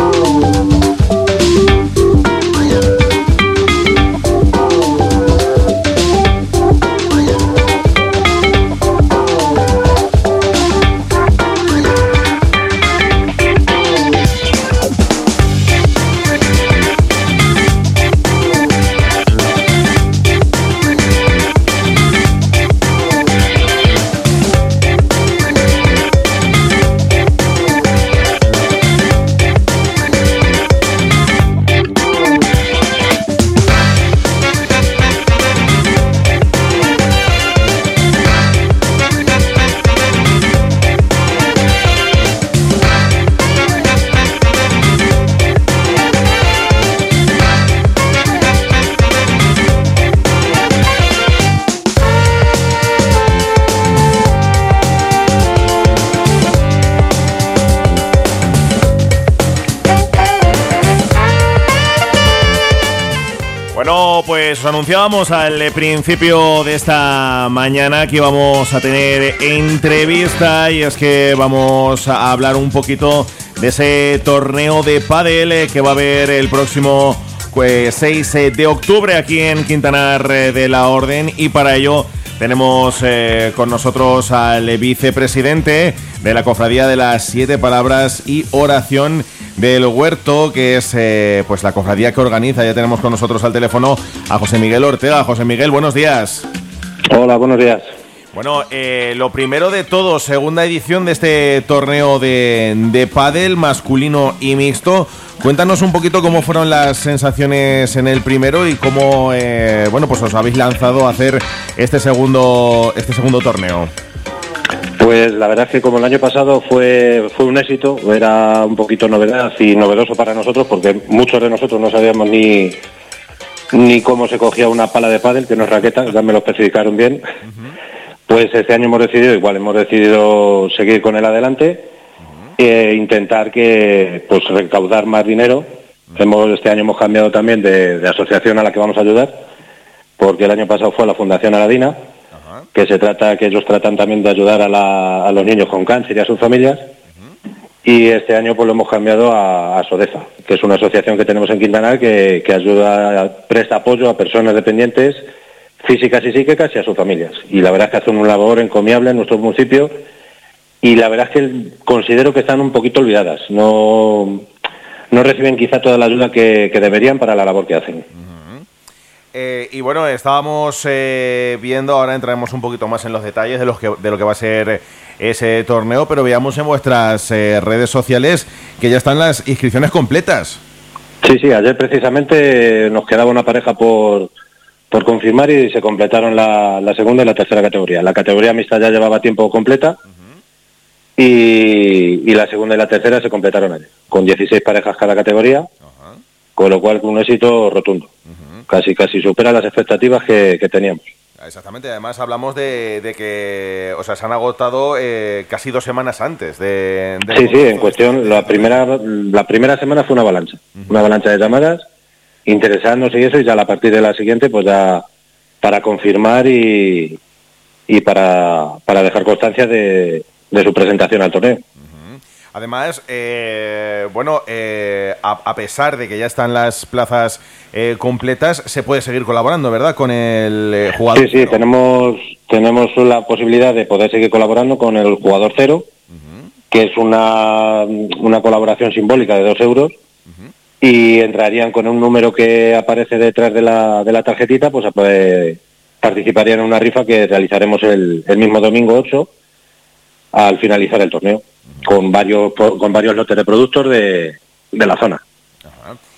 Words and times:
Thank 0.00 0.14
you. 3.04 3.09
Pues 64.40 64.60
os 64.60 64.64
anunciábamos 64.64 65.30
al 65.32 65.70
principio 65.72 66.64
de 66.64 66.74
esta 66.74 67.48
mañana 67.50 68.06
que 68.06 68.16
íbamos 68.16 68.72
a 68.72 68.80
tener 68.80 69.34
entrevista 69.42 70.70
y 70.70 70.82
es 70.82 70.96
que 70.96 71.34
vamos 71.36 72.08
a 72.08 72.32
hablar 72.32 72.56
un 72.56 72.70
poquito 72.70 73.26
de 73.60 73.68
ese 73.68 74.18
torneo 74.24 74.82
de 74.82 75.02
pádel 75.02 75.52
eh, 75.52 75.68
que 75.70 75.82
va 75.82 75.90
a 75.90 75.92
haber 75.92 76.30
el 76.30 76.48
próximo 76.48 77.14
6 77.52 77.52
pues, 77.52 78.02
eh, 78.34 78.50
de 78.50 78.66
octubre 78.66 79.14
aquí 79.14 79.40
en 79.40 79.62
Quintanar 79.64 80.30
eh, 80.30 80.52
de 80.52 80.68
la 80.68 80.88
Orden. 80.88 81.30
Y 81.36 81.50
para 81.50 81.76
ello 81.76 82.06
tenemos 82.38 83.04
con 83.54 83.68
nosotros 83.68 84.30
al 84.30 84.78
vicepresidente 84.78 85.94
de 86.22 86.34
la 86.34 86.44
Cofradía 86.44 86.86
de 86.86 86.96
las 86.96 87.26
Siete 87.26 87.58
Palabras 87.58 88.22
y 88.24 88.46
Oración 88.52 89.22
del 89.60 89.86
Huerto, 89.86 90.52
que 90.52 90.76
es 90.76 90.94
eh, 90.94 91.44
pues 91.46 91.62
la 91.62 91.72
cofradía 91.72 92.12
que 92.12 92.20
organiza. 92.20 92.64
Ya 92.64 92.74
tenemos 92.74 93.00
con 93.00 93.10
nosotros 93.10 93.44
al 93.44 93.52
teléfono 93.52 93.96
a 94.28 94.38
José 94.38 94.58
Miguel 94.58 94.84
Ortega. 94.84 95.22
José 95.24 95.44
Miguel, 95.44 95.70
buenos 95.70 95.94
días. 95.94 96.46
Hola, 97.16 97.36
buenos 97.36 97.58
días. 97.58 97.82
Bueno, 98.32 98.62
eh, 98.70 99.14
lo 99.16 99.30
primero 99.30 99.70
de 99.70 99.82
todo, 99.82 100.20
segunda 100.20 100.64
edición 100.64 101.04
de 101.04 101.12
este 101.12 101.64
torneo 101.66 102.20
de, 102.20 102.74
de 102.76 103.06
pádel 103.06 103.56
masculino 103.56 104.36
y 104.40 104.54
mixto. 104.54 105.08
Cuéntanos 105.42 105.82
un 105.82 105.90
poquito 105.90 106.22
cómo 106.22 106.42
fueron 106.42 106.70
las 106.70 106.98
sensaciones 106.98 107.96
en 107.96 108.06
el 108.06 108.20
primero 108.20 108.68
y 108.68 108.74
cómo, 108.74 109.32
eh, 109.34 109.88
bueno, 109.90 110.06
pues 110.06 110.22
os 110.22 110.34
habéis 110.34 110.56
lanzado 110.56 111.06
a 111.06 111.10
hacer 111.10 111.38
este 111.76 111.98
segundo, 111.98 112.92
este 112.94 113.12
segundo 113.12 113.40
torneo. 113.40 113.88
Pues 115.00 115.32
la 115.32 115.48
verdad 115.48 115.64
es 115.64 115.70
que 115.72 115.80
como 115.80 115.96
el 115.96 116.04
año 116.04 116.18
pasado 116.18 116.60
fue, 116.60 117.26
fue 117.34 117.46
un 117.46 117.56
éxito, 117.56 117.96
era 118.14 118.66
un 118.66 118.76
poquito 118.76 119.08
novedad 119.08 119.50
y 119.58 119.74
novedoso 119.74 120.14
para 120.14 120.34
nosotros 120.34 120.66
porque 120.66 120.94
muchos 121.08 121.40
de 121.40 121.48
nosotros 121.48 121.80
no 121.80 121.90
sabíamos 121.90 122.28
ni, 122.28 122.70
ni 123.72 124.02
cómo 124.02 124.28
se 124.28 124.36
cogía 124.36 124.68
una 124.68 124.88
pala 124.88 125.08
de 125.08 125.18
pádel, 125.18 125.46
que 125.46 125.56
no 125.56 125.64
es 125.64 125.70
raqueta, 125.70 126.04
ya 126.04 126.20
me 126.20 126.34
lo 126.34 126.40
especificaron 126.40 126.98
bien. 126.98 127.22
Pues 128.26 128.50
este 128.52 128.74
año 128.74 128.84
hemos 128.84 129.00
decidido, 129.00 129.32
igual 129.32 129.56
hemos 129.56 129.74
decidido 129.74 130.68
seguir 130.76 131.00
con 131.00 131.16
él 131.16 131.24
adelante 131.24 131.82
e 132.58 132.92
intentar 132.94 133.50
que 133.50 134.26
pues 134.28 134.44
recaudar 134.48 135.06
más 135.06 135.24
dinero. 135.24 135.64
Hemos, 136.18 136.50
este 136.50 136.68
año 136.68 136.82
hemos 136.82 136.98
cambiado 136.98 137.30
también 137.30 137.62
de, 137.62 138.00
de 138.00 138.08
asociación 138.08 138.58
a 138.58 138.62
la 138.62 138.70
que 138.70 138.78
vamos 138.78 138.98
a 138.98 139.00
ayudar, 139.00 139.32
porque 140.18 140.44
el 140.44 140.50
año 140.50 140.66
pasado 140.66 140.92
fue 140.92 141.06
la 141.06 141.14
Fundación 141.14 141.54
Aladina 141.54 141.96
que 142.72 142.86
se 142.86 142.98
trata, 142.98 143.36
que 143.36 143.46
ellos 143.46 143.64
tratan 143.64 143.96
también 143.96 144.22
de 144.22 144.30
ayudar 144.30 144.62
a, 144.62 145.32
los 145.32 145.44
niños 145.44 145.68
con 145.68 145.84
cáncer 145.84 146.16
y 146.16 146.20
a 146.20 146.24
sus 146.24 146.38
familias. 146.38 146.78
Y 147.82 148.08
este 148.08 148.36
año 148.36 148.54
pues 148.54 148.66
lo 148.66 148.72
hemos 148.72 148.88
cambiado 148.88 149.32
a, 149.32 149.82
Sodeza, 149.88 150.20
que 150.46 150.54
es 150.54 150.62
una 150.62 150.74
asociación 150.74 151.16
que 151.16 151.24
tenemos 151.24 151.50
en 151.50 151.58
Quintanar 151.58 151.98
que, 151.98 152.44
ayuda, 152.54 153.44
presta 153.48 153.76
apoyo 153.76 154.08
a 154.08 154.16
personas 154.16 154.54
dependientes 154.54 155.16
físicas 155.84 156.22
y 156.24 156.32
psíquicas 156.32 156.70
y 156.74 156.78
a 156.78 156.84
sus 156.84 156.96
familias. 156.96 157.32
Y 157.48 157.62
la 157.62 157.70
verdad 157.70 157.86
es 157.88 157.90
que 157.92 157.96
hacen 157.98 158.16
una 158.16 158.28
labor 158.28 158.60
encomiable 158.60 159.10
en 159.10 159.16
nuestro 159.16 159.38
municipio 159.38 159.90
y 160.82 160.94
la 160.96 161.08
verdad 161.08 161.30
es 161.32 161.40
que 161.40 161.84
considero 161.84 162.34
que 162.34 162.40
están 162.40 162.60
un 162.60 162.70
poquito 162.70 163.00
olvidadas. 163.00 163.40
No, 163.48 164.40
no 165.10 165.22
reciben 165.22 165.56
quizá 165.56 165.80
toda 165.80 165.98
la 165.98 166.04
ayuda 166.04 166.30
que 166.30 166.70
deberían 166.70 167.18
para 167.18 167.34
la 167.34 167.46
labor 167.46 167.66
que 167.66 167.74
hacen. 167.74 168.04
Eh, 169.32 169.68
y 169.70 169.80
bueno, 169.80 170.08
estábamos 170.08 170.84
eh, 170.88 171.56
viendo, 171.62 171.94
ahora 171.94 172.14
entraremos 172.14 172.52
un 172.52 172.60
poquito 172.60 172.88
más 172.88 173.04
en 173.04 173.12
los 173.12 173.22
detalles 173.22 173.60
de, 173.60 173.66
los 173.66 173.78
que, 173.78 173.92
de 174.02 174.10
lo 174.10 174.18
que 174.18 174.24
va 174.24 174.32
a 174.32 174.36
ser 174.36 174.80
ese 175.20 175.62
torneo, 175.64 176.06
pero 176.08 176.24
veamos 176.24 176.58
en 176.58 176.64
vuestras 176.64 177.30
eh, 177.30 177.60
redes 177.60 177.90
sociales 177.90 178.46
que 178.80 178.90
ya 178.90 178.96
están 178.96 179.18
las 179.18 179.46
inscripciones 179.46 179.90
completas. 179.90 180.58
Sí, 181.22 181.38
sí, 181.38 181.52
ayer 181.52 181.76
precisamente 181.76 182.88
nos 182.90 183.06
quedaba 183.06 183.30
una 183.30 183.44
pareja 183.44 183.74
por, 183.74 184.30
por 184.88 185.04
confirmar 185.04 185.48
y 185.50 185.70
se 185.70 185.80
completaron 185.80 186.34
la, 186.34 186.92
segunda 186.96 187.22
y 187.22 187.26
la 187.26 187.34
tercera 187.34 187.62
categoría. 187.62 188.02
La 188.02 188.12
categoría 188.12 188.52
mixta 188.52 188.80
ya 188.80 188.90
llevaba 188.90 189.20
tiempo 189.20 189.48
completa 189.48 189.96
y, 191.16 192.34
la 192.34 192.46
segunda 192.48 192.74
y 192.74 192.78
la 192.78 192.88
tercera 192.88 193.20
se 193.20 193.30
completaron 193.30 193.72
ayer, 193.72 193.88
con 194.08 194.24
16 194.24 194.62
parejas 194.62 194.96
cada 194.96 195.14
categoría, 195.14 195.64
con 196.60 196.68
lo 196.68 196.78
cual 196.78 197.00
un 197.04 197.18
éxito 197.18 197.70
rotundo. 197.70 198.10
Casi 198.66 198.94
casi 198.94 199.22
supera 199.22 199.50
las 199.50 199.64
expectativas 199.64 200.22
que, 200.24 200.68
teníamos. 200.70 201.00
Exactamente, 201.42 201.88
además 201.88 202.18
hablamos 202.18 202.54
de, 202.54 203.14
que, 203.16 203.94
o 203.96 204.04
sea, 204.04 204.14
se 204.14 204.26
han 204.26 204.32
agotado 204.32 204.96
eh, 204.98 205.46
casi 205.48 205.70
dos 205.70 205.84
semanas 205.84 206.20
antes 206.20 206.58
de... 206.58 207.18
sí, 207.34 207.48
sí, 207.48 207.60
en 207.60 207.78
cuestión, 207.78 208.28
la 208.28 208.44
primera, 208.44 208.84
la 208.84 209.44
primera 209.44 209.78
semana 209.78 210.04
fue 210.04 210.12
una 210.12 210.20
avalancha, 210.20 210.58
una 210.86 211.00
avalancha 211.00 211.30
de 211.30 211.38
llamadas, 211.38 211.80
interesándose 212.44 213.18
y 213.18 213.24
eso, 213.24 213.38
y 213.38 213.44
ya 213.44 213.54
a 213.54 213.66
partir 213.66 213.90
de 213.90 214.02
la 214.02 214.12
siguiente, 214.12 214.50
pues 214.50 214.66
ya 214.66 215.02
para 215.60 215.80
confirmar 215.80 216.46
y, 216.46 217.18
y 217.86 218.00
para, 218.02 218.72
para 218.84 219.02
dejar 219.02 219.24
constancia 219.24 219.66
de, 219.66 220.26
de 220.50 220.62
su 220.62 220.74
presentación 220.74 221.22
al 221.22 221.32
torneo. 221.32 221.58
Además, 222.52 223.02
eh, 223.06 224.08
bueno, 224.12 224.42
eh, 224.48 225.14
a, 225.22 225.54
pesar 225.54 225.96
de 225.96 226.08
que 226.08 226.18
ya 226.18 226.26
están 226.26 226.52
las 226.52 226.84
plazas 226.84 227.40
eh, 227.72 227.94
completas, 227.96 228.62
se 228.66 228.82
puede 228.82 229.02
seguir 229.02 229.24
colaborando, 229.24 229.70
¿verdad? 229.70 229.94
Con 229.94 230.10
el 230.10 230.92
jugador. 230.98 231.28
Sí, 231.28 231.38
sí, 231.38 231.46
tenemos, 231.46 232.16
tenemos 232.48 232.90
la 232.96 233.24
posibilidad 233.24 233.72
de 233.72 233.86
poder 233.86 234.10
seguir 234.10 234.30
colaborando 234.30 234.78
con 234.78 234.96
el 234.96 235.14
jugador 235.14 235.52
cero, 235.56 235.84
que 236.68 236.84
es 236.84 236.96
una, 236.96 237.84
una 237.84 238.42
colaboración 238.42 238.92
simbólica 238.92 239.36
de 239.36 239.44
dos 239.44 239.60
euros. 239.60 239.92
Y 240.82 241.20
entrarían 241.20 241.72
con 241.72 241.86
un 241.86 242.00
número 242.00 242.32
que 242.32 242.74
aparece 242.74 243.18
detrás 243.18 243.52
de 243.52 243.60
la, 243.60 244.02
de 244.02 244.12
la 244.12 244.22
tarjetita, 244.22 244.70
pues, 244.70 244.86
pues 244.94 245.58
participarían 246.00 246.60
en 246.60 246.64
una 246.64 246.78
rifa 246.78 247.04
que 247.04 247.26
realizaremos 247.26 247.82
el, 247.82 248.24
el 248.26 248.38
mismo 248.38 248.60
domingo 248.60 248.94
8 248.94 249.28
al 250.32 250.58
finalizar 250.58 251.02
el 251.02 251.10
torneo 251.10 251.42
con 251.84 252.12
varios 252.12 252.52
con 252.54 252.92
varios 252.92 253.14
lotes 253.14 253.36
de 253.36 253.44
productos 253.44 253.88
de, 253.88 254.36
de 254.72 254.86
la 254.86 254.96
zona. 254.96 255.20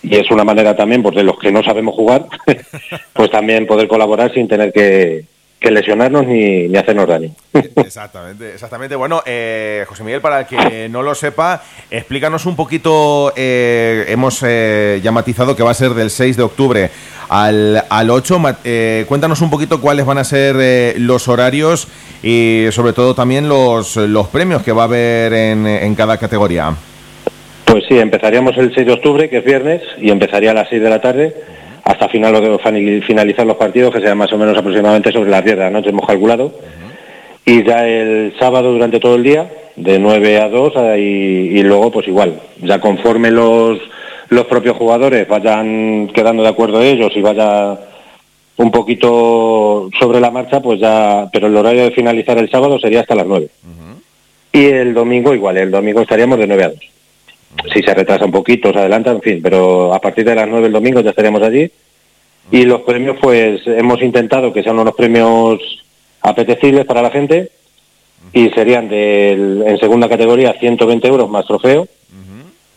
Y 0.02 0.16
es 0.16 0.30
una 0.30 0.44
manera 0.44 0.76
también, 0.76 1.02
pues 1.02 1.14
de 1.14 1.22
los 1.22 1.38
que 1.38 1.52
no 1.52 1.62
sabemos 1.62 1.94
jugar, 1.94 2.26
pues 3.12 3.30
también 3.30 3.66
poder 3.66 3.86
colaborar 3.86 4.32
sin 4.34 4.48
tener 4.48 4.72
que, 4.72 5.24
que 5.62 5.70
lesionarnos 5.70 6.26
ni, 6.26 6.68
ni 6.68 6.76
hacernos 6.76 7.06
daño. 7.06 7.30
Exactamente, 7.76 8.52
exactamente. 8.54 8.96
Bueno, 8.96 9.22
eh, 9.24 9.84
José 9.88 10.02
Miguel, 10.02 10.20
para 10.20 10.40
el 10.40 10.46
que 10.46 10.88
no 10.88 11.02
lo 11.02 11.14
sepa, 11.14 11.62
explícanos 11.90 12.46
un 12.46 12.56
poquito, 12.56 13.32
eh, 13.36 14.06
hemos 14.08 14.42
eh, 14.44 15.00
ya 15.02 15.12
matizado 15.12 15.54
que 15.54 15.62
va 15.62 15.70
a 15.70 15.74
ser 15.74 15.94
del 15.94 16.10
6 16.10 16.36
de 16.36 16.42
octubre 16.42 16.90
al, 17.28 17.84
al 17.88 18.10
8, 18.10 18.42
cuéntanos 19.06 19.40
un 19.40 19.50
poquito 19.50 19.80
cuáles 19.80 20.04
van 20.04 20.18
a 20.18 20.24
ser 20.24 20.98
los 20.98 21.28
horarios 21.28 21.86
y 22.22 22.66
sobre 22.70 22.92
todo 22.92 23.14
también 23.14 23.48
los, 23.48 23.96
los 23.96 24.28
premios 24.28 24.62
que 24.62 24.72
va 24.72 24.82
a 24.82 24.86
haber 24.86 25.32
en, 25.32 25.66
en 25.66 25.94
cada 25.94 26.18
categoría. 26.18 26.74
Pues 27.64 27.84
sí, 27.88 27.98
empezaríamos 27.98 28.56
el 28.58 28.74
6 28.74 28.86
de 28.86 28.92
octubre, 28.92 29.28
que 29.28 29.38
es 29.38 29.44
viernes, 29.44 29.82
y 29.98 30.10
empezaría 30.10 30.50
a 30.50 30.54
las 30.54 30.68
6 30.68 30.82
de 30.82 30.90
la 30.90 31.00
tarde 31.00 31.34
hasta 31.84 32.08
final, 32.08 32.60
finalizar 33.06 33.46
los 33.46 33.56
partidos, 33.56 33.92
que 33.92 34.00
será 34.00 34.14
más 34.14 34.32
o 34.32 34.38
menos 34.38 34.56
aproximadamente 34.56 35.12
sobre 35.12 35.30
las 35.30 35.44
10 35.44 35.56
de 35.56 35.62
la 35.62 35.70
noche, 35.70 35.90
hemos 35.90 36.06
calculado. 36.06 36.52
Y 37.44 37.64
ya 37.64 37.88
el 37.88 38.34
sábado 38.38 38.72
durante 38.72 39.00
todo 39.00 39.16
el 39.16 39.24
día, 39.24 39.50
de 39.74 39.98
9 39.98 40.40
a 40.40 40.48
2, 40.48 40.72
y, 40.98 41.62
luego 41.62 41.90
pues 41.90 42.06
igual, 42.06 42.40
ya 42.60 42.80
conforme 42.80 43.32
los, 43.32 43.78
los 44.28 44.46
propios 44.46 44.76
jugadores 44.76 45.26
vayan 45.26 46.08
quedando 46.14 46.44
de 46.44 46.50
acuerdo 46.50 46.80
ellos 46.82 47.10
y 47.16 47.20
vaya 47.20 47.76
un 48.56 48.70
poquito 48.70 49.88
sobre 49.98 50.20
la 50.20 50.30
marcha, 50.30 50.60
pues 50.60 50.80
ya, 50.80 51.28
pero 51.32 51.46
el 51.46 51.56
horario 51.56 51.84
de 51.84 51.92
finalizar 51.92 52.38
el 52.38 52.50
sábado 52.50 52.78
sería 52.78 53.00
hasta 53.00 53.14
las 53.14 53.26
9. 53.26 53.48
Y 54.52 54.64
el 54.66 54.94
domingo 54.94 55.34
igual, 55.34 55.56
el 55.56 55.70
domingo 55.70 56.02
estaríamos 56.02 56.38
de 56.38 56.46
9 56.46 56.64
a 56.64 56.68
2 56.68 56.78
si 57.72 57.82
se 57.82 57.94
retrasa 57.94 58.24
un 58.24 58.32
poquito, 58.32 58.72
se 58.72 58.78
adelanta, 58.78 59.10
en 59.10 59.20
fin, 59.20 59.40
pero 59.42 59.92
a 59.94 60.00
partir 60.00 60.24
de 60.24 60.34
las 60.34 60.48
9 60.48 60.64
del 60.64 60.72
domingo 60.72 61.00
ya 61.00 61.10
estaríamos 61.10 61.42
allí. 61.42 61.70
Y 62.50 62.64
los 62.64 62.82
premios, 62.82 63.16
pues 63.20 63.60
hemos 63.66 64.02
intentado 64.02 64.52
que 64.52 64.62
sean 64.62 64.78
unos 64.78 64.94
premios 64.94 65.60
apetecibles 66.20 66.84
para 66.84 67.02
la 67.02 67.10
gente 67.10 67.50
y 68.32 68.48
serían 68.50 68.88
en 68.92 69.78
segunda 69.78 70.08
categoría 70.08 70.54
120 70.54 71.06
euros 71.08 71.28
más 71.28 71.46
trofeo, 71.46 71.86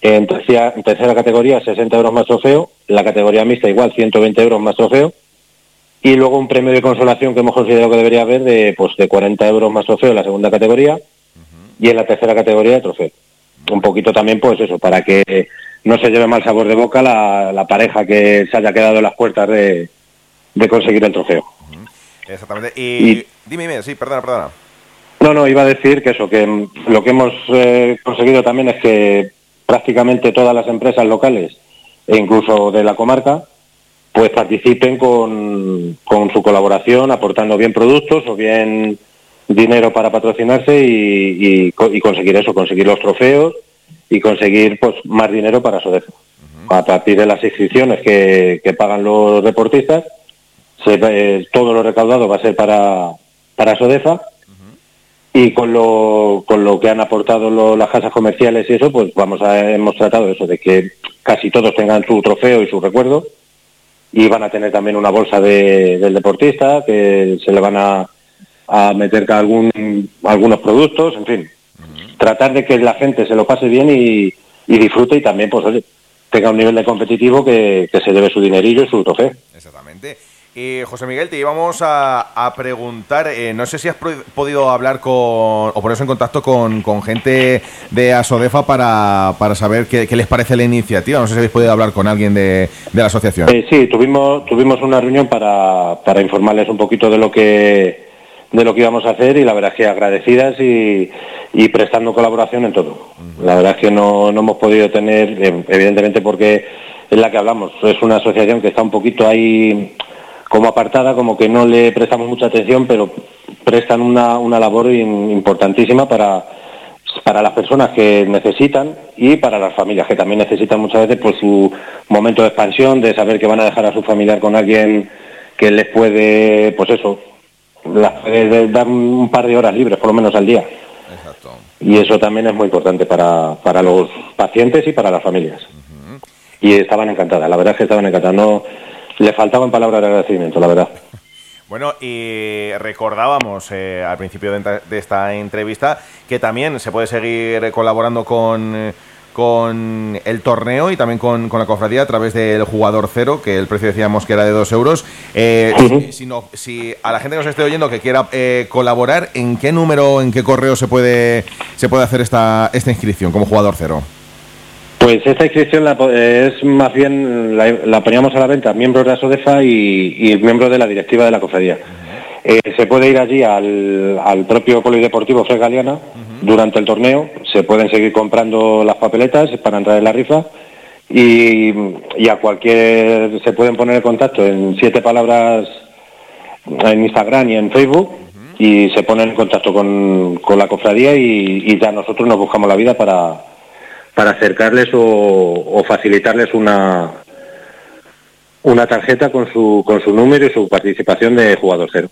en, 0.02 0.28
tercera, 0.28 0.74
en 0.76 0.84
tercera 0.84 1.16
categoría 1.16 1.62
60 1.62 1.98
euros 1.98 2.14
más 2.14 2.26
trofeo, 2.26 2.70
la 2.88 3.04
categoría 3.04 3.46
mixta 3.46 3.70
igual 3.70 3.92
120 3.94 4.42
euros 4.42 4.62
más 4.62 4.76
trofeo 4.76 5.14
y 6.06 6.16
luego 6.16 6.38
un 6.38 6.48
premio 6.48 6.72
de 6.72 6.84
consolación 6.84 7.34
que 7.34 7.40
hemos 7.40 7.56
considerado 7.56 7.90
que 7.90 7.98
debería 7.98 8.22
haber 8.22 8.44
de, 8.44 8.76
pues, 8.78 8.96
de 8.96 9.08
40 9.08 9.48
euros 9.48 9.72
más 9.72 9.88
trofeo 9.88 10.12
en 10.12 10.16
la 10.16 10.24
segunda 10.24 10.52
categoría 10.52 11.00
y 11.80 11.90
en 11.90 11.96
la 11.96 12.06
tercera 12.06 12.36
categoría 12.36 12.74
de 12.74 12.82
trofeo 12.82 13.10
un 13.72 13.82
poquito 13.82 14.14
también, 14.14 14.40
pues 14.40 14.60
eso, 14.60 14.78
para 14.78 15.02
que 15.04 15.48
no 15.84 15.98
se 15.98 16.12
lleve 16.12 16.28
mal 16.28 16.44
sabor 16.44 16.68
de 16.68 16.76
boca 16.76 17.02
la, 17.02 17.66
pareja 17.68 18.06
que 18.06 18.46
se 18.52 18.56
haya 18.56 18.72
quedado 18.72 18.98
en 18.98 19.04
las 19.04 19.16
puertas 19.16 19.50
de, 19.50 19.90
conseguir 20.70 21.04
el 21.04 21.12
trofeo. 21.12 21.44
Exactamente. 22.28 22.80
Y, 22.80 23.26
dime, 23.48 23.68
dime, 23.68 23.82
sí, 23.82 23.96
perdona, 23.96 24.22
perdona. 24.22 24.50
No, 25.22 25.34
no, 25.34 25.48
iba 25.48 25.64
a 25.64 25.66
decir 25.66 26.04
que 26.04 26.12
eso, 26.12 26.30
que 26.30 26.68
lo 26.88 27.04
que 27.04 27.10
hemos 27.10 27.34
eh, 27.48 27.98
conseguido 28.04 28.44
también 28.44 28.70
es 28.70 28.80
que 28.80 29.32
prácticamente 29.66 30.32
todas 30.32 30.54
las 30.54 30.68
empresas 30.68 31.08
locales 31.08 31.58
e 32.06 32.16
incluso 32.16 32.70
de 32.70 32.84
la 32.84 32.96
comarca, 32.96 33.46
pues 34.16 34.30
participen 34.30 34.98
con, 34.98 35.98
con 36.06 36.32
su 36.32 36.42
colaboración, 36.42 37.12
aportando 37.12 37.58
bien 37.58 37.74
productos 37.74 38.24
o 38.28 38.36
bien 38.38 38.98
dinero 39.46 39.92
para 39.92 40.10
patrocinarse 40.10 40.86
y, 40.88 41.74
conseguir 41.74 42.38
eso, 42.38 42.54
conseguir 42.54 42.88
los 42.88 43.00
trofeos 43.00 43.54
y 44.10 44.22
conseguir 44.22 44.80
pues 44.80 44.96
más 45.04 45.30
dinero 45.30 45.62
para 45.62 45.82
Sodefa. 45.82 46.14
A 46.70 46.86
partir 46.86 47.18
de 47.18 47.26
las 47.26 47.44
inscripciones 47.44 48.00
que, 48.02 48.76
pagan 48.78 49.04
los 49.04 49.44
deportistas, 49.44 50.06
eh, 50.86 51.46
todo 51.52 51.74
lo 51.74 51.84
recaudado 51.84 52.30
va 52.30 52.38
a 52.38 52.42
ser 52.42 52.56
para, 52.56 53.10
para 53.58 53.78
Sodefa. 53.78 54.22
Y 55.34 55.52
con 55.52 55.74
lo, 55.74 56.46
con 56.48 56.64
lo 56.64 56.80
que 56.80 56.90
han 56.90 57.02
aportado 57.02 57.76
las 57.76 57.90
casas 57.90 58.14
comerciales 58.14 58.70
y 58.70 58.76
eso, 58.76 58.90
pues 58.94 59.14
vamos 59.14 59.42
a, 59.42 59.72
hemos 59.72 59.98
tratado 59.98 60.30
eso, 60.30 60.48
de 60.48 60.58
que 60.58 60.92
casi 61.22 61.52
todos 61.52 61.76
tengan 61.76 62.06
su 62.06 62.22
trofeo 62.22 62.62
y 62.62 62.70
su 62.70 62.80
recuerdo 62.80 63.26
y 64.16 64.28
van 64.28 64.44
a 64.44 64.50
tener 64.50 64.72
también 64.72 64.96
una 64.96 65.12
bolsa 65.12 65.40
del 65.40 66.14
deportista 66.14 66.84
que 66.86 67.38
se 67.44 67.52
le 67.52 67.60
van 67.60 67.78
a 67.78 68.10
a 68.68 68.94
meter 68.94 69.30
algún, 69.32 70.10
algunos 70.24 70.60
productos, 70.60 71.16
en 71.16 71.26
fin. 71.26 71.50
Tratar 72.18 72.54
de 72.54 72.66
que 72.66 72.78
la 72.80 72.94
gente 72.94 73.26
se 73.26 73.36
lo 73.36 73.46
pase 73.46 73.68
bien 73.68 73.90
y, 73.90 74.34
disfrute 74.68 75.18
y 75.18 75.22
también, 75.22 75.50
pues, 75.50 75.66
oye, 75.66 75.84
tenga 76.30 76.50
un 76.50 76.58
nivel 76.58 76.76
de 76.76 76.84
competitivo 76.84 77.44
que, 77.46 77.90
se 77.92 78.12
debe 78.12 78.30
su 78.30 78.42
dinerillo 78.42 78.84
y 78.84 78.88
su 78.88 79.04
trofeo. 79.04 79.32
Exactamente. 79.56 80.18
Y 80.58 80.84
José 80.86 81.06
Miguel, 81.06 81.28
te 81.28 81.38
íbamos 81.38 81.80
a, 81.82 82.54
preguntar, 82.56 83.28
eh, 83.28 83.54
no 83.54 83.66
sé 83.66 83.78
si 83.78 83.90
has 83.90 83.98
podido 84.34 84.70
hablar 84.70 85.02
con, 85.02 85.12
o 85.12 85.82
ponerse 85.82 86.04
en 86.04 86.08
contacto 86.08 86.42
con, 86.42 86.82
gente 87.04 87.62
de 87.92 88.14
Asodefa 88.14 88.66
para, 88.66 89.34
para 89.38 89.54
saber 89.54 89.86
qué, 89.86 90.08
les 90.10 90.28
parece 90.28 90.56
la 90.56 90.64
iniciativa. 90.64 91.20
No 91.20 91.28
sé 91.28 91.34
si 91.34 91.40
habéis 91.40 91.52
podido 91.52 91.74
hablar 91.74 91.92
con 91.92 92.08
alguien 92.08 92.34
de, 92.34 92.70
la 92.94 93.08
asociación. 93.08 93.50
Eh, 93.54 93.66
sí, 93.70 93.88
tuvimos, 93.88 94.46
tuvimos 94.46 94.82
una 94.82 95.02
reunión 95.02 95.28
para, 95.28 95.98
para 96.06 96.22
informarles 96.22 96.70
un 96.70 96.78
poquito 96.78 97.10
de 97.10 97.18
lo 97.18 97.30
que 97.30 98.06
de 98.54 98.64
lo 98.64 98.74
que 98.74 98.80
íbamos 98.80 99.06
a 99.06 99.10
hacer 99.10 99.36
y 99.36 99.44
la 99.44 99.52
verdad 99.52 99.72
es 99.72 99.76
que 99.76 99.88
agradecidas 99.88 100.56
y, 100.58 101.10
prestando 101.74 102.14
colaboración 102.14 102.64
en 102.64 102.72
todo. 102.72 103.10
La 103.44 103.56
verdad 103.56 103.72
es 103.72 103.78
que 103.78 103.92
no, 103.92 104.32
no 104.32 104.40
hemos 104.40 104.56
podido 104.56 104.90
tener, 104.90 105.32
eh, 105.44 105.64
evidentemente 105.68 106.22
porque 106.22 106.66
es 107.10 107.18
la 107.18 107.30
que 107.30 107.38
hablamos, 107.38 107.74
es 107.84 108.02
una 108.02 108.18
asociación 108.18 108.62
que 108.62 108.70
está 108.70 108.82
un 108.82 108.92
poquito 108.92 109.28
ahí 109.28 109.98
como 110.56 110.70
apartada, 110.70 111.14
como 111.14 111.36
que 111.38 111.50
no 111.50 111.66
le 111.66 111.92
prestamos 111.92 112.30
mucha 112.30 112.46
atención, 112.46 112.88
pero 112.88 113.10
prestan 113.66 114.02
una, 114.02 114.40
una 114.40 114.58
labor 114.58 114.90
importantísima 114.90 116.08
para, 116.08 116.46
para 117.26 117.42
las 117.42 117.52
personas 117.52 117.90
que 117.90 118.26
necesitan 118.26 118.96
y 119.18 119.36
para 119.36 119.60
las 119.60 119.74
familias 119.74 120.08
que 120.08 120.16
también 120.16 120.40
necesitan 120.40 120.80
muchas 120.80 121.10
veces 121.10 121.22
pues 121.22 121.36
su 121.42 121.70
momento 122.08 122.42
de 122.42 122.48
expansión, 122.48 123.02
de 123.02 123.14
saber 123.14 123.38
que 123.38 123.48
van 123.48 123.60
a 123.60 123.66
dejar 123.66 123.86
a 123.86 123.92
su 123.92 124.02
familiar 124.02 124.40
con 124.40 124.56
alguien 124.56 125.10
que 125.58 125.72
les 125.72 125.88
puede, 125.88 126.72
pues 126.72 126.90
eso, 126.90 127.20
de 127.84 128.70
dar 128.70 128.88
un 128.88 129.28
par 129.30 129.48
de 129.48 129.58
horas 129.58 129.74
libres, 129.74 130.00
por 130.00 130.08
lo 130.08 130.14
menos 130.14 130.34
al 130.36 130.46
día. 130.46 130.64
Y 131.82 131.98
eso 131.98 132.18
también 132.18 132.48
es 132.48 132.54
muy 132.54 132.68
importante 132.68 133.06
para, 133.06 133.56
para 133.62 133.84
los 133.84 134.10
pacientes 134.38 134.88
y 134.88 134.94
para 134.94 135.12
las 135.12 135.22
familias. 135.22 135.62
Y 136.62 136.76
estaban 136.76 137.10
encantadas, 137.10 137.50
la 137.50 137.58
verdad 137.58 137.74
es 137.74 137.78
que 137.78 137.84
estaban 137.84 138.06
encantadas. 138.06 138.34
No, 138.34 138.64
le 139.20 139.34
faltaban 139.34 139.72
palabras 139.72 140.02
de 140.02 140.08
agradecimiento, 140.08 140.60
la 140.60 140.68
verdad. 140.68 140.90
Bueno, 141.68 141.94
y 142.00 142.72
recordábamos 142.78 143.72
eh, 143.72 144.06
al 144.08 144.18
principio 144.18 144.52
de, 144.52 144.82
esta 144.92 145.34
entrevista 145.34 146.00
que 146.30 146.38
también 146.38 146.80
se 146.80 146.92
puede 146.92 147.08
seguir 147.08 147.72
colaborando 147.72 148.24
con 148.24 148.94
con 149.36 150.18
el 150.24 150.42
torneo 150.42 150.92
y 150.92 150.96
también 150.96 151.20
con, 151.20 151.50
la 151.52 151.66
cofradía 151.66 152.04
a 152.04 152.06
través 152.06 152.34
del 152.34 152.64
jugador 152.64 153.10
cero, 153.14 153.42
que 153.44 153.58
el 153.58 153.68
precio 153.68 153.90
decíamos 153.90 154.26
que 154.26 154.32
era 154.32 154.46
de 154.46 154.52
dos 154.52 154.72
euros. 154.72 155.04
Eh, 155.34 155.74
si, 156.14 156.30
si, 156.54 156.96
a 157.04 157.12
la 157.12 157.20
gente 157.20 157.36
que 157.36 157.44
nos 157.44 157.50
esté 157.50 157.62
oyendo 157.62 157.90
que 157.90 158.00
quiera 158.00 158.30
eh, 158.32 158.68
colaborar, 158.70 159.32
¿en 159.34 159.58
qué 159.58 159.74
número, 159.74 160.22
en 160.22 160.32
qué 160.32 160.42
correo 160.42 160.78
se 160.78 160.88
puede, 160.88 161.44
se 161.76 161.90
puede 161.90 162.06
hacer 162.06 162.22
esta, 162.22 162.70
esta 162.72 162.92
inscripción 162.92 163.34
como 163.34 163.46
jugador 163.46 163.76
cero? 163.78 164.02
Pues 165.06 165.22
esta 165.24 165.46
inscripción 165.46 165.86
es 166.16 166.64
más 166.64 166.92
bien, 166.92 167.56
la, 167.56 168.04
poníamos 168.04 168.34
a 168.34 168.40
la 168.40 168.48
venta 168.48 168.74
miembros 168.74 169.06
de 169.06 169.12
la 169.12 169.18
SODEFA 169.18 169.62
y, 169.62 170.32
y 170.32 170.38
miembros 170.38 170.72
de 170.72 170.80
la 170.80 170.88
directiva 170.88 171.26
de 171.26 171.30
la 171.30 171.40
cofradía. 171.40 171.78
Eh, 172.44 172.60
se 172.76 172.88
puede 172.88 173.10
ir 173.10 173.20
allí 173.20 173.44
al, 173.44 174.18
al 174.18 174.48
propio 174.48 174.82
polideportivo 174.82 175.46
Fred 175.46 175.60
Galeana 175.60 176.00
durante 176.42 176.80
el 176.80 176.86
torneo, 176.86 177.30
se 177.54 177.62
pueden 177.62 177.88
seguir 177.92 178.12
comprando 178.14 178.84
las 178.84 178.96
papeletas 178.96 179.52
para 179.60 179.78
entrar 179.78 180.00
en 180.00 180.06
la 180.06 180.12
rifa 180.12 180.44
y, 181.08 181.70
a 182.28 182.38
cualquier 182.38 183.44
se 183.44 183.54
pueden 183.54 183.76
poner 183.76 183.98
en 183.98 184.02
contacto 184.02 184.44
en 184.44 184.76
siete 184.80 185.04
palabras 185.04 185.68
en 186.66 187.04
Instagram 187.04 187.52
y 187.52 187.56
en 187.58 187.70
Facebook 187.70 188.10
y 188.58 188.90
se 188.90 189.04
ponen 189.04 189.30
en 189.30 189.36
contacto 189.36 189.72
con, 189.72 190.42
la 190.58 190.68
cofradía 190.68 191.16
y, 191.16 191.80
ya 191.80 191.92
nosotros 191.92 192.28
nos 192.28 192.40
buscamos 192.40 192.68
la 192.68 192.76
vida 192.76 192.96
para, 192.96 193.55
para 194.16 194.32
acercarles 194.32 194.88
o, 194.94 195.84
facilitarles 195.88 196.54
una 196.54 197.12
una 198.64 198.88
tarjeta 198.88 199.32
con 199.32 199.52
su, 199.54 199.84
con 199.86 200.02
su 200.02 200.12
número 200.12 200.48
y 200.48 200.50
su 200.50 200.68
participación 200.68 201.36
de 201.36 201.56
jugador 201.56 201.88
cero. 201.92 202.10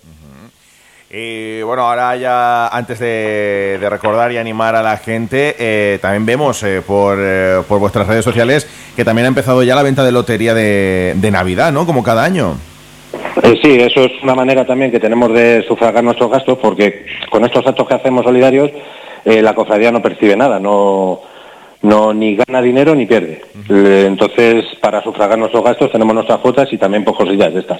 Y 1.15 1.62
bueno, 1.62 1.83
ahora 1.83 2.15
ya 2.15 2.67
antes 2.67 2.98
de, 2.98 3.77
recordar 3.88 4.31
y 4.31 4.38
animar 4.38 4.75
a 4.75 4.81
la 4.81 4.98
gente, 4.98 5.55
eh, 5.60 6.00
también 6.01 6.25
vemos 6.25 6.63
eh, 6.63 6.81
por, 6.86 7.19
eh, 7.19 7.62
por, 7.67 7.79
vuestras 7.79 8.07
redes 8.07 8.25
sociales 8.25 8.67
que 8.95 9.05
también 9.05 9.25
ha 9.25 9.27
empezado 9.27 9.62
ya 9.62 9.75
la 9.75 9.83
venta 9.83 10.03
de 10.03 10.12
lotería 10.12 10.55
de, 10.55 11.29
Navidad, 11.31 11.72
¿no? 11.72 11.86
Como 11.86 12.01
cada 12.01 12.24
año. 12.24 12.57
sí, 13.62 13.79
eso 13.79 14.05
es 14.05 14.24
una 14.24 14.33
manera 14.33 14.65
también 14.65 14.91
que 14.91 15.00
tenemos 15.00 15.31
de 15.33 15.63
sufragar 15.67 16.03
nuestros 16.03 16.31
gastos 16.31 16.57
porque 16.60 17.05
con 17.29 17.45
estos 17.45 17.65
actos 17.65 17.88
que 17.88 17.93
hacemos 17.93 18.24
solidarios 18.24 18.72
la 19.25 19.53
cofradía 19.53 19.91
no 19.91 20.01
percibe 20.01 20.36
nada, 20.36 20.60
no, 20.60 21.22
no 21.83 22.13
ni 22.13 22.35
gana 22.35 22.61
dinero 22.61 22.95
ni 22.95 23.05
pierde. 23.05 23.41
Entonces, 23.69 24.65
para 24.81 25.01
sufragar 25.03 25.37
nuestros 25.37 25.63
gastos 25.63 25.91
tenemos 25.91 26.15
nuestras 26.15 26.39
cuotas 26.39 26.71
y 26.73 26.77
también 26.77 27.03
por 27.03 27.15
cosillas 27.15 27.53
de 27.53 27.59
estas. 27.59 27.79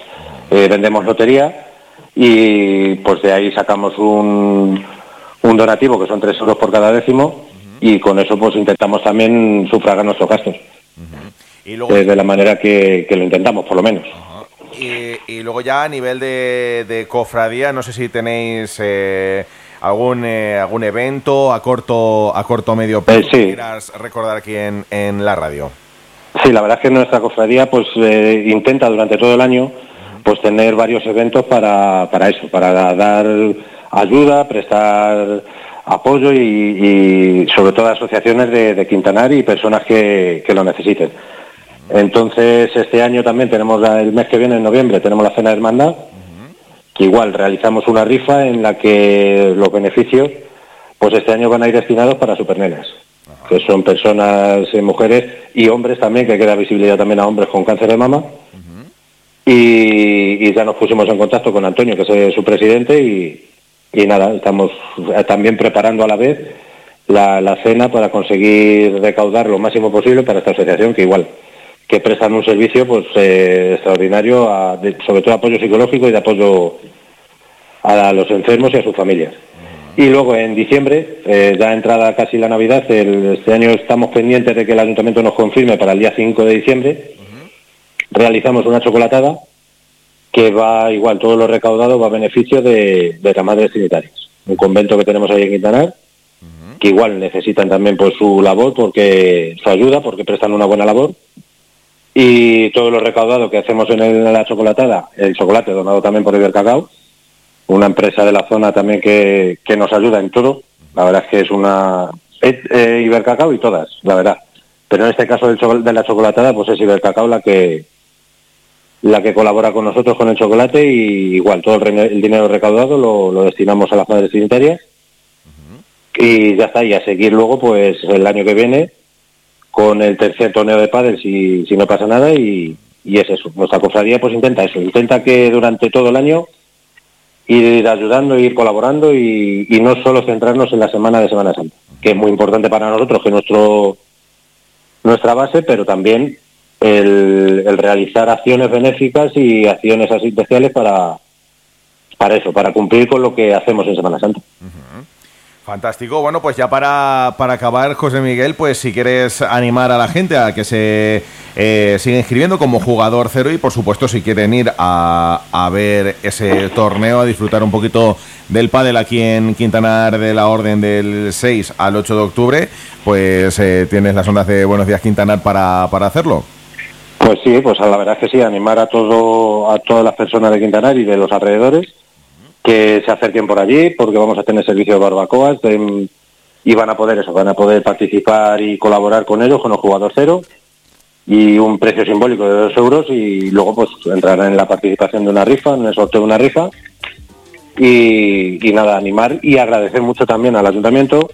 vendemos 0.50 1.04
lotería 1.04 1.68
y 2.16 2.96
pues 2.96 3.22
de 3.22 3.34
ahí 3.34 3.52
sacamos 3.52 3.98
un, 3.98 4.84
un 5.42 5.58
donativo 5.58 6.00
que 6.00 6.08
son 6.08 6.22
tres 6.22 6.38
euros 6.40 6.58
por 6.58 6.72
cada 6.72 6.92
décimo 6.92 7.46
y 7.80 8.00
con 8.00 8.18
eso 8.18 8.38
pues 8.38 8.56
intentamos 8.56 9.04
también 9.04 9.68
sufragar 9.70 10.06
nuestros 10.06 10.30
gastos. 10.30 10.56
y 11.66 11.76
luego... 11.76 11.94
de 11.94 12.16
la 12.16 12.24
manera 12.24 12.58
que, 12.58 13.06
lo 13.10 13.24
intentamos, 13.24 13.66
por 13.66 13.76
lo 13.76 13.84
menos. 13.84 14.06
Y, 14.80 15.42
luego 15.42 15.62
ya 15.62 15.84
a 15.84 15.90
nivel 15.90 16.20
de, 16.20 17.06
cofradía, 17.10 17.74
no 17.74 17.84
sé 17.84 17.94
si 17.94 18.10
tenéis 18.10 18.78
eh, 18.82 19.46
algún 19.84 20.26
eh, 20.26 20.58
algún 20.58 20.84
evento 20.84 21.54
a 21.54 21.62
corto 21.62 22.36
a 22.36 22.44
corto 22.46 22.76
medio 22.76 23.02
plazo 23.02 23.20
eh, 23.20 23.30
que 23.30 23.46
quieras 23.48 23.92
recordar 24.00 24.38
aquí 24.38 24.56
en, 24.56 24.86
en, 24.90 25.24
la 25.24 25.36
radio. 25.36 25.70
Sí, 26.44 26.52
la 26.52 26.62
verdad 26.62 26.80
es 26.80 26.82
que 26.82 26.90
nuestra 26.90 27.20
cofradía 27.20 27.70
pues 27.70 27.86
intenta 27.96 28.90
durante 28.90 29.18
todo 29.18 29.36
el 29.36 29.42
año 29.42 29.72
pues 30.24 30.42
tener 30.42 30.76
varios 30.76 31.06
eventos 31.06 31.44
para, 31.46 32.10
para 32.10 32.30
eso, 32.30 32.48
para 32.50 32.94
dar 32.96 33.28
ayuda, 33.92 34.48
prestar 34.48 35.44
apoyo 35.86 36.32
y, 36.32 37.46
sobre 37.54 37.74
todo 37.74 37.88
asociaciones 37.88 38.50
de, 38.50 38.88
Quintanar 38.88 39.32
y 39.34 39.44
personas 39.44 39.84
que, 39.84 40.44
lo 40.54 40.64
necesiten. 40.64 41.12
Entonces, 41.90 42.72
este 42.74 43.04
año 43.04 43.24
también 43.24 43.50
tenemos, 43.50 43.88
el 43.88 44.14
mes 44.14 44.28
que 44.28 44.38
viene, 44.38 44.56
en 44.56 44.64
noviembre, 44.64 45.02
tenemos 45.02 45.24
la 45.24 45.36
Cena 45.36 45.50
de 45.50 45.58
Hermandad, 45.58 45.96
que 46.94 47.06
igual 47.06 47.34
realizamos 47.34 47.88
una 47.88 48.06
rifa 48.06 48.46
en 48.46 48.62
la 48.62 48.78
que 48.78 49.54
los 49.56 49.72
beneficios, 49.72 50.30
pues 50.98 51.14
este 51.14 51.32
año 51.32 51.50
van 51.50 51.64
a 51.64 51.68
ir 51.68 51.74
destinados 51.74 52.16
para 52.16 52.36
supernenas, 52.36 52.88
que 53.50 53.60
son 53.62 53.84
personas, 53.84 54.68
eh, 54.74 54.82
mujeres 54.82 55.26
y 55.54 55.68
hombres 55.70 56.00
también, 56.00 56.28
que 56.28 56.38
queda 56.38 56.56
visibilidad 56.56 56.98
también 56.98 57.20
a 57.20 57.28
hombres 57.28 57.50
con 57.50 57.66
cáncer 57.66 57.90
de 57.90 57.98
mama. 57.98 58.24
y, 59.46 60.48
y, 60.48 60.54
ya 60.54 60.64
nos 60.64 60.76
pusimos 60.76 61.08
en 61.10 61.18
contacto 61.18 61.52
con 61.52 61.66
Antonio, 61.66 61.96
que 61.96 62.04
es 62.04 62.10
eh, 62.10 62.32
su 62.34 62.44
presidente, 62.44 63.02
y, 63.02 63.46
y 63.92 64.08
nada, 64.08 64.34
estamos 64.34 64.72
también 65.28 65.58
preparando 65.58 66.04
a 66.04 66.08
la 66.08 66.16
vez 66.16 66.40
la, 67.08 67.58
cena 67.64 67.92
para 67.92 68.10
conseguir 68.10 69.00
recaudar 69.02 69.48
lo 69.48 69.60
máximo 69.60 69.92
posible 69.92 70.24
para 70.24 70.40
esta 70.40 70.52
asociación 70.52 70.94
que 70.94 71.04
igual 71.04 71.28
que 71.88 72.00
prestan 72.00 72.34
un 72.34 72.46
servicio 72.46 72.88
pues 72.88 73.06
eh, 73.16 73.74
extraordinario 73.76 74.46
sobre 75.06 75.22
todo 75.22 75.36
apoyo 75.36 75.60
psicológico 75.60 76.08
y 76.08 76.12
de 76.12 76.18
apoyo 76.18 76.78
a 77.84 78.14
los 78.14 78.30
enfermos 78.32 78.74
y 78.74 78.78
a 78.78 78.84
sus 78.84 78.96
familias. 78.96 79.34
Y 79.96 80.08
luego 80.08 80.36
en 80.36 80.56
diciembre, 80.56 81.20
eh, 81.26 81.56
ya 81.60 81.74
entrada 81.74 82.16
casi 82.16 82.38
la 82.38 82.50
Navidad, 82.50 82.90
este 82.90 83.54
año 83.54 83.70
estamos 83.70 84.10
pendientes 84.10 84.56
de 84.56 84.66
que 84.66 84.72
el 84.72 84.80
ayuntamiento 84.80 85.22
nos 85.22 85.34
confirme 85.34 85.78
para 85.78 85.92
el 85.92 86.00
día 86.00 86.14
5 86.16 86.46
de 86.46 86.56
diciembre, 86.56 87.12
realizamos 88.10 88.66
una 88.66 88.80
chocolatada 88.80 89.38
que 90.32 90.50
va 90.50 90.92
igual, 90.92 91.20
todo 91.20 91.38
lo 91.38 91.46
recaudado 91.46 92.00
va 92.00 92.08
a 92.08 92.10
beneficio 92.10 92.62
de, 92.64 93.20
de 93.22 93.34
las 93.34 93.46
madres 93.46 93.72
trinitarias. 93.72 94.30
Un 94.48 94.56
convento 94.56 94.98
que 94.98 95.06
tenemos 95.06 95.30
ahí 95.30 95.44
en 95.44 95.52
Quintanar, 95.52 95.94
que 96.80 96.88
igual 96.88 97.20
necesitan 97.20 97.70
también 97.70 97.96
por 97.96 98.14
su 98.18 98.42
labor, 98.42 98.74
porque 98.74 99.56
su 99.64 99.70
ayuda, 99.70 100.02
porque 100.02 100.26
prestan 100.26 100.54
una 100.54 100.66
buena 100.66 100.86
labor. 100.86 101.14
Y 102.14 102.70
todo 102.72 102.92
lo 102.92 103.00
recaudado 103.00 103.50
que 103.50 103.58
hacemos 103.58 103.90
en, 103.90 104.24
la 104.32 104.46
chocolatada, 104.46 105.10
el 105.18 105.36
chocolate 105.36 105.72
donado 105.72 106.02
también 106.02 106.24
por 106.24 106.36
Ibercacao, 106.36 106.90
una 107.68 107.88
empresa 107.88 108.24
de 108.24 108.32
la 108.32 108.48
zona 108.48 108.72
también 108.72 109.02
que, 109.02 109.60
que 109.66 109.76
nos 109.76 109.92
ayuda 109.92 110.20
en 110.20 110.30
todo. 110.30 110.62
La 110.96 111.06
verdad 111.06 111.24
es 111.26 111.30
que 111.30 111.40
es 111.42 111.52
una... 111.52 112.10
Eh, 112.42 113.02
Ibercacao 113.06 113.54
y 113.54 113.58
todas, 113.58 113.90
la 114.04 114.16
verdad. 114.16 114.38
Pero 114.88 115.06
en 115.06 115.12
este 115.12 115.26
caso 115.26 115.48
del 115.48 115.84
de 115.84 115.94
la 115.94 116.04
chocolatada, 116.04 116.54
pues 116.54 116.70
es 116.70 116.80
Ibercacao 116.80 117.28
la 117.28 117.42
que, 117.42 117.86
la 119.04 119.22
que 119.22 119.34
colabora 119.34 119.72
con 119.72 119.86
nosotros 119.86 120.18
con 120.18 120.30
el 120.30 120.38
chocolate 120.38 120.86
y 120.86 121.36
igual 121.36 121.62
todo 121.62 121.76
el, 121.76 122.22
dinero 122.22 122.48
recaudado 122.48 122.98
lo, 122.98 123.44
destinamos 123.44 123.92
a 123.92 123.96
las 123.96 124.08
madres 124.08 124.30
trinitarias 124.30 124.82
y 126.16 126.56
ya 126.56 126.66
está, 126.66 126.84
y 126.84 126.94
a 126.94 127.04
seguir 127.04 127.34
luego 127.34 127.60
pues 127.60 127.98
el 128.04 128.26
año 128.26 128.46
que 128.46 128.54
viene 128.54 128.92
con 129.74 130.04
el 130.04 130.16
tercer 130.18 130.54
torneo 130.54 130.78
de 130.78 130.88
pádel 130.88 131.20
si, 131.20 131.66
si 131.66 131.76
no 131.76 131.88
pasa 131.88 132.06
nada 132.06 132.32
y, 132.32 132.78
es 133.04 133.28
eso, 133.28 133.52
nuestra 133.56 133.80
cofradía 133.80 134.22
pues 134.22 134.32
intenta 134.32 134.64
eso, 134.64 134.80
intenta 134.80 135.24
que 135.24 135.50
durante 135.50 135.90
todo 135.90 136.10
el 136.10 136.16
año 136.16 136.46
ir 137.48 137.88
ayudando, 137.88 138.38
ir 138.38 138.54
colaborando 138.54 139.16
y, 139.16 139.66
no 139.82 139.96
solo 140.04 140.22
centrarnos 140.28 140.72
en 140.74 140.80
la 140.80 140.90
semana 140.90 141.22
de 141.22 141.28
Semana 141.28 141.56
Santa, 141.56 141.76
que 142.00 142.12
es 142.12 142.16
muy 142.16 142.30
importante 142.30 142.70
para 142.70 142.92
nosotros, 142.92 143.24
que 143.24 143.30
es 143.30 143.34
nuestro 143.34 143.98
nuestra 145.04 145.34
base, 145.34 145.64
pero 145.64 145.86
también 145.86 146.38
el, 146.80 147.66
realizar 147.76 148.30
acciones 148.30 148.70
benéficas 148.70 149.36
y 149.36 149.66
acciones 149.66 150.12
asistenciales 150.12 150.72
para, 150.72 151.18
para 152.20 152.36
eso, 152.36 152.54
para 152.54 152.72
cumplir 152.72 153.08
con 153.08 153.24
lo 153.24 153.34
que 153.34 153.56
hacemos 153.56 153.88
en 153.88 153.96
Semana 153.96 154.20
Santa. 154.20 154.40
Fantástico. 155.66 156.22
Bueno, 156.22 156.42
pues 156.42 156.58
ya 156.58 156.70
para, 156.70 157.36
para, 157.38 157.54
acabar, 157.54 157.94
José 157.94 158.20
Miguel, 158.20 158.54
pues 158.54 158.78
si 158.78 158.92
quieres 158.92 159.42
animar 159.42 159.92
a 159.92 159.98
la 159.98 160.10
gente 160.10 160.38
a 160.38 160.54
que 160.54 160.66
se 160.66 161.24
eh, 161.56 161.96
siga 162.00 162.18
inscribiendo 162.18 162.60
como 162.60 162.82
jugador 162.82 163.30
cero 163.30 163.50
y 163.50 163.58
por 163.58 163.72
supuesto 163.72 164.10
si 164.10 164.22
quieren 164.22 164.54
ir 164.54 164.74
a, 164.78 165.40
a, 165.54 165.70
ver 165.70 166.18
ese 166.22 166.68
torneo, 166.68 167.22
a 167.22 167.26
disfrutar 167.26 167.64
un 167.64 167.72
poquito 167.72 168.18
del 168.50 168.68
pádel 168.68 168.98
aquí 168.98 169.22
en 169.22 169.56
Quintanar 169.56 170.18
de 170.18 170.34
la 170.34 170.50
Orden 170.50 170.82
del 170.82 171.32
6 171.32 171.76
al 171.78 171.96
8 171.96 172.14
de 172.14 172.22
octubre, 172.22 172.70
pues 173.06 173.58
eh, 173.60 173.88
tienes 173.90 174.16
las 174.16 174.28
ondas 174.28 174.48
de 174.48 174.66
Buenos 174.66 174.86
Días 174.86 175.00
Quintanar 175.00 175.42
para, 175.42 175.88
para 175.90 176.08
hacerlo. 176.08 176.44
Pues 177.20 177.40
sí, 177.42 177.62
pues 177.62 177.80
la 177.80 177.96
verdad 177.96 178.16
es 178.16 178.20
que 178.20 178.38
sí, 178.38 178.44
animar 178.44 178.80
a 178.80 178.88
todo 178.88 179.72
a 179.72 179.80
todas 179.80 180.04
las 180.04 180.16
personas 180.16 180.52
de 180.52 180.60
Quintanar 180.60 180.98
y 180.98 181.06
de 181.06 181.16
los 181.16 181.32
alrededores 181.32 182.03
que 182.64 183.02
se 183.06 183.12
acerquen 183.12 183.46
por 183.46 183.60
allí, 183.60 183.90
porque 183.92 184.18
vamos 184.18 184.38
a 184.38 184.44
tener 184.44 184.66
servicio 184.66 184.94
de 184.94 185.00
barbacoas 185.00 185.60
y 186.66 186.76
van 186.76 186.90
a 186.90 186.98
poder 186.98 187.20
eso, 187.20 187.34
van 187.34 187.50
a 187.50 187.54
poder 187.54 187.84
participar 187.84 188.62
y 188.62 188.78
colaborar 188.78 189.26
con 189.26 189.42
ellos, 189.44 189.62
con 189.62 189.72
los 189.72 189.82
jugadores 189.82 190.14
cero 190.16 190.42
y 191.26 191.58
un 191.58 191.78
precio 191.78 192.06
simbólico 192.06 192.46
de 192.46 192.54
dos 192.54 192.78
euros 192.78 193.06
y 193.10 193.52
luego 193.52 193.76
pues 193.76 193.90
entrarán 194.06 194.52
en 194.52 194.58
la 194.58 194.68
participación 194.68 195.26
de 195.26 195.32
una 195.32 195.46
rifa, 195.46 195.74
en 195.74 195.86
el 195.86 195.94
sorteo 195.94 196.22
de 196.22 196.26
una 196.26 196.38
rifa 196.38 196.70
y, 197.78 198.66
y 198.66 198.74
nada, 198.74 198.98
animar 198.98 199.40
y 199.42 199.58
agradecer 199.58 200.02
mucho 200.02 200.26
también 200.26 200.56
al 200.56 200.68
ayuntamiento 200.68 201.30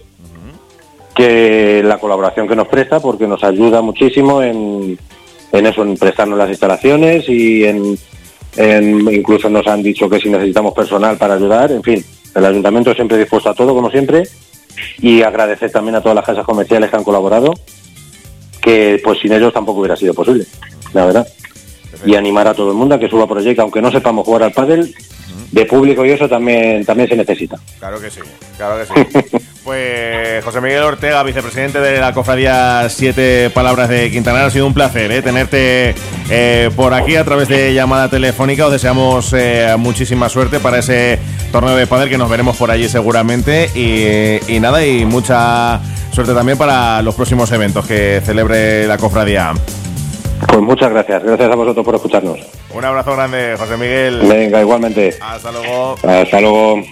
que 1.14 1.82
la 1.84 1.98
colaboración 1.98 2.48
que 2.48 2.56
nos 2.56 2.68
presta 2.68 3.00
porque 3.00 3.26
nos 3.26 3.42
ayuda 3.44 3.82
muchísimo 3.82 4.42
en 4.42 4.98
en 5.52 5.66
eso, 5.66 5.82
en 5.82 5.96
prestarnos 5.96 6.38
las 6.38 6.48
instalaciones 6.48 7.28
y 7.28 7.64
en, 7.64 7.98
incluso 8.56 9.48
nos 9.48 9.66
han 9.66 9.82
dicho 9.82 10.08
que 10.08 10.18
si 10.18 10.28
necesitamos 10.28 10.74
personal 10.74 11.16
para 11.16 11.34
ayudar, 11.34 11.72
en 11.72 11.82
fin, 11.82 12.04
el 12.34 12.44
ayuntamiento 12.44 12.94
siempre 12.94 13.18
dispuesto 13.18 13.50
a 13.50 13.54
todo, 13.54 13.74
como 13.74 13.90
siempre, 13.90 14.24
y 14.98 15.22
agradecer 15.22 15.70
también 15.70 15.96
a 15.96 16.00
todas 16.00 16.16
las 16.16 16.24
casas 16.24 16.44
comerciales 16.44 16.90
que 16.90 16.96
han 16.96 17.04
colaborado, 17.04 17.52
que 18.60 19.00
pues 19.02 19.20
sin 19.20 19.32
ellos 19.32 19.52
tampoco 19.52 19.80
hubiera 19.80 19.96
sido 19.96 20.14
posible, 20.14 20.46
la 20.92 21.06
verdad. 21.06 21.28
Y 22.04 22.14
animar 22.14 22.48
a 22.48 22.54
todo 22.54 22.70
el 22.70 22.76
mundo 22.76 22.94
a 22.94 22.98
que 22.98 23.08
suba 23.08 23.26
que 23.26 23.60
aunque 23.60 23.82
no 23.82 23.90
sepamos 23.90 24.24
jugar 24.24 24.44
al 24.44 24.52
pádel, 24.52 24.94
de 25.50 25.64
público 25.64 26.04
y 26.04 26.10
eso 26.10 26.28
también, 26.28 26.84
también 26.84 27.08
se 27.08 27.16
necesita. 27.16 27.58
Claro 27.78 28.00
que 28.00 28.10
sí, 28.10 28.20
claro 28.56 28.76
que 28.78 28.86
sí. 28.86 29.36
pues 29.64 30.44
José 30.44 30.60
Miguel 30.60 30.82
Ortega, 30.82 31.22
vicepresidente 31.22 31.80
de 31.80 31.98
la 31.98 32.12
Cofradía 32.12 32.88
Siete 32.88 33.50
Palabras 33.50 33.88
de 33.88 34.10
Quintanar, 34.10 34.46
ha 34.46 34.50
sido 34.50 34.66
un 34.66 34.74
placer 34.74 35.10
¿eh? 35.10 35.22
tenerte 35.22 35.94
eh, 36.30 36.70
por 36.76 36.94
aquí 36.94 37.16
a 37.16 37.24
través 37.24 37.48
de 37.48 37.74
llamada 37.74 38.08
telefónica. 38.08 38.66
Os 38.66 38.72
deseamos 38.72 39.32
eh, 39.36 39.74
muchísima 39.78 40.28
suerte 40.28 40.60
para 40.60 40.78
ese 40.78 41.18
torneo 41.50 41.74
de 41.74 41.86
padre 41.86 42.08
que 42.08 42.18
nos 42.18 42.30
veremos 42.30 42.56
por 42.56 42.70
allí 42.70 42.88
seguramente. 42.88 43.70
Y, 43.74 44.52
y 44.52 44.60
nada, 44.60 44.86
y 44.86 45.04
mucha 45.04 45.80
suerte 46.12 46.32
también 46.32 46.58
para 46.58 47.02
los 47.02 47.14
próximos 47.14 47.50
eventos 47.52 47.86
que 47.86 48.22
celebre 48.24 48.86
la 48.86 48.98
Cofradía. 48.98 49.54
Pues 50.46 50.60
muchas 50.60 50.90
gracias, 50.90 51.22
gracias 51.22 51.50
a 51.50 51.54
vosotros 51.54 51.84
por 51.84 51.94
escucharnos. 51.94 52.38
Un 52.74 52.84
abrazo 52.84 53.12
grande, 53.14 53.54
José 53.58 53.76
Miguel. 53.76 54.20
Venga, 54.28 54.60
igualmente. 54.60 55.16
Hasta 55.20 55.52
luego. 55.52 55.96
Hasta 56.02 56.40
luego. 56.40 56.82